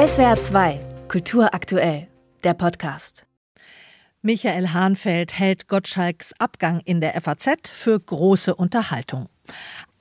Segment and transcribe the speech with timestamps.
[0.00, 2.08] SWR 2, Kultur aktuell,
[2.42, 3.26] der Podcast.
[4.22, 9.28] Michael Hahnfeld hält Gottschalks Abgang in der FAZ für große Unterhaltung.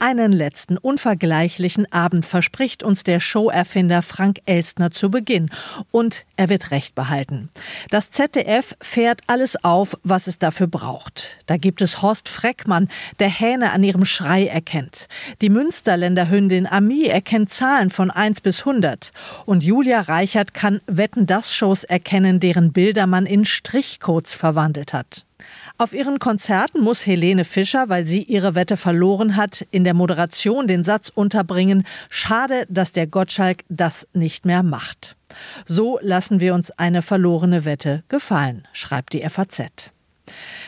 [0.01, 5.49] Einen letzten unvergleichlichen Abend verspricht uns der Showerfinder Frank Elstner zu Beginn.
[5.91, 7.49] Und er wird Recht behalten.
[7.89, 11.37] Das ZDF fährt alles auf, was es dafür braucht.
[11.47, 12.87] Da gibt es Horst Freckmann,
[13.19, 15.09] der Hähne an ihrem Schrei erkennt.
[15.41, 19.11] Die Münsterländer Hündin Ami erkennt Zahlen von 1 bis 100.
[19.45, 25.25] Und Julia Reichert kann Wetten-Das-Shows erkennen, deren Bilder man in Strichcodes verwandelt hat.
[25.77, 30.67] Auf ihren Konzerten muss Helene Fischer, weil sie ihre Wette verloren hat, in der Moderation
[30.67, 35.15] den Satz unterbringen, schade, dass der Gottschalk das nicht mehr macht.
[35.65, 39.91] So lassen wir uns eine verlorene Wette gefallen, schreibt die FAZ.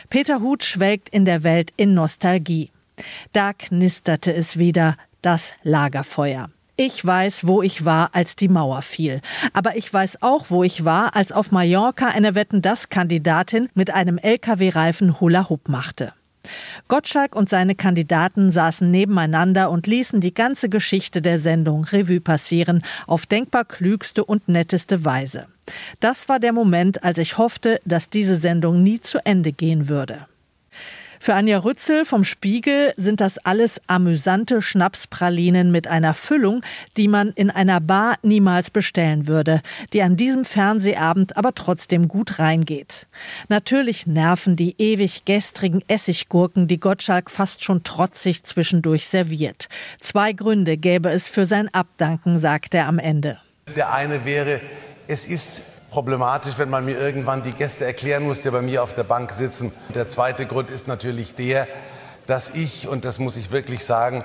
[0.08, 2.70] Peter Huth schwelgt in der Welt in Nostalgie.
[3.32, 6.50] Da knisterte es wieder, das Lagerfeuer.
[6.76, 9.20] Ich weiß, wo ich war, als die Mauer fiel.
[9.52, 15.20] Aber ich weiß auch, wo ich war, als auf Mallorca eine Wetten-das-Kandidatin mit einem LKW-Reifen
[15.20, 16.14] Hula-Hoop machte.
[16.88, 22.82] Gottschalk und seine Kandidaten saßen nebeneinander und ließen die ganze Geschichte der Sendung Revue passieren,
[23.06, 25.46] auf denkbar klügste und netteste Weise.
[26.00, 30.26] Das war der Moment, als ich hoffte, dass diese Sendung nie zu Ende gehen würde.
[31.22, 36.62] Für Anja Rützel vom Spiegel sind das alles amüsante Schnapspralinen mit einer Füllung,
[36.96, 39.60] die man in einer Bar niemals bestellen würde,
[39.92, 43.06] die an diesem Fernsehabend aber trotzdem gut reingeht.
[43.48, 49.68] Natürlich nerven die ewig gestrigen Essiggurken, die Gottschalk fast schon trotzig zwischendurch serviert.
[50.00, 53.38] Zwei Gründe gäbe es für sein Abdanken, sagt er am Ende.
[53.76, 54.60] Der eine wäre,
[55.06, 58.94] es ist problematisch, wenn man mir irgendwann die Gäste erklären muss, die bei mir auf
[58.94, 59.74] der Bank sitzen.
[59.94, 61.68] Der zweite Grund ist natürlich der,
[62.26, 64.24] dass ich, und das muss ich wirklich sagen,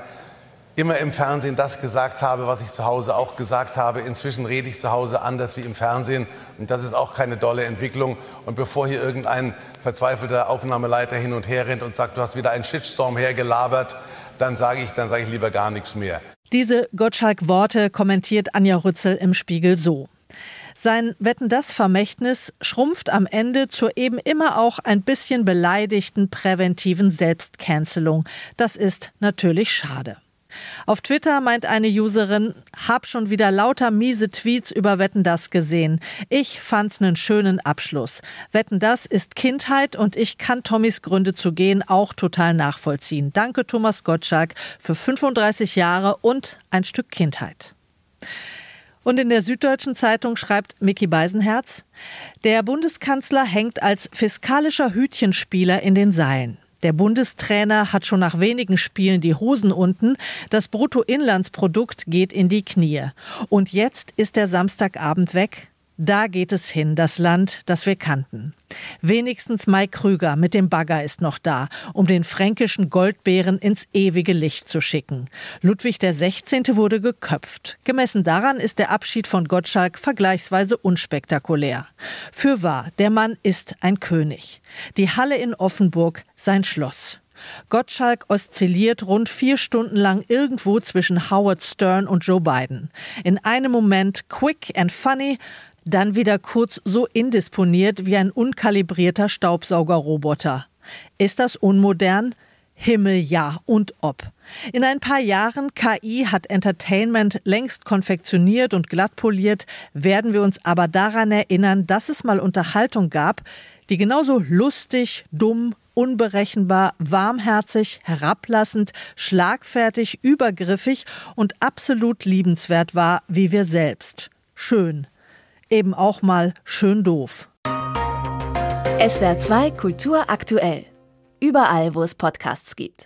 [0.78, 4.00] immer im Fernsehen das gesagt habe, was ich zu Hause auch gesagt habe.
[4.00, 6.26] Inzwischen rede ich zu Hause anders wie im Fernsehen
[6.58, 8.16] und das ist auch keine dolle Entwicklung.
[8.46, 12.52] Und bevor hier irgendein verzweifelter Aufnahmeleiter hin und her rennt und sagt, du hast wieder
[12.52, 13.98] einen Shitstorm hergelabert,
[14.38, 16.22] dann sage ich, dann sage ich lieber gar nichts mehr.
[16.54, 20.08] Diese Gottschalk-Worte kommentiert Anja Rützel im Spiegel so.
[20.80, 27.10] Sein Wetten das Vermächtnis schrumpft am Ende zur eben immer auch ein bisschen beleidigten präventiven
[27.10, 28.26] Selbstcancelung.
[28.58, 30.18] Das ist natürlich schade.
[30.86, 32.54] Auf Twitter meint eine Userin,
[32.88, 36.00] hab schon wieder lauter miese Tweets über Wetten das gesehen.
[36.30, 38.22] Ich fand's einen schönen Abschluss.
[38.52, 43.34] Wetten das ist Kindheit und ich kann Tommys Gründe zu gehen auch total nachvollziehen.
[43.34, 47.74] Danke Thomas Gottschalk für 35 Jahre und ein Stück Kindheit.
[49.08, 51.86] Und in der Süddeutschen Zeitung schreibt Mickey Beisenherz,
[52.44, 56.58] der Bundeskanzler hängt als fiskalischer Hütchenspieler in den Seilen.
[56.84, 60.18] Der Bundestrainer hat schon nach wenigen Spielen die Hosen unten.
[60.50, 63.06] Das Bruttoinlandsprodukt geht in die Knie.
[63.48, 65.70] Und jetzt ist der Samstagabend weg.
[66.00, 68.54] Da geht es hin, das Land, das wir kannten.
[69.02, 74.34] Wenigstens Mike Krüger mit dem Bagger ist noch da, um den fränkischen Goldbären ins ewige
[74.34, 75.26] Licht zu schicken.
[75.62, 76.76] Ludwig 16.
[76.76, 77.80] wurde geköpft.
[77.84, 81.88] Gemessen daran ist der Abschied von Gottschalk vergleichsweise unspektakulär.
[82.32, 84.62] Fürwahr, der Mann ist ein König.
[84.98, 87.22] Die Halle in Offenburg sein Schloss.
[87.70, 92.90] Gottschalk oszilliert rund vier Stunden lang irgendwo zwischen Howard Stern und Joe Biden.
[93.24, 95.38] In einem Moment quick and funny,
[95.94, 100.68] dann wieder kurz so indisponiert wie ein unkalibrierter Staubsaugerroboter.
[101.18, 102.36] Ist das unmodern?
[102.80, 104.22] Himmel ja und ob.
[104.72, 110.64] In ein paar Jahren KI hat Entertainment längst konfektioniert und glatt poliert, werden wir uns
[110.64, 113.42] aber daran erinnern, dass es mal Unterhaltung gab,
[113.90, 121.06] die genauso lustig, dumm, unberechenbar, warmherzig, herablassend, schlagfertig, übergriffig
[121.36, 124.30] und absolut liebenswert war wie wir selbst.
[124.54, 125.08] Schön,
[125.70, 127.50] eben auch mal schön doof.
[129.00, 130.86] SWR 2 Kultur aktuell.
[131.40, 132.96] Überall, wo es Podcasts gibt.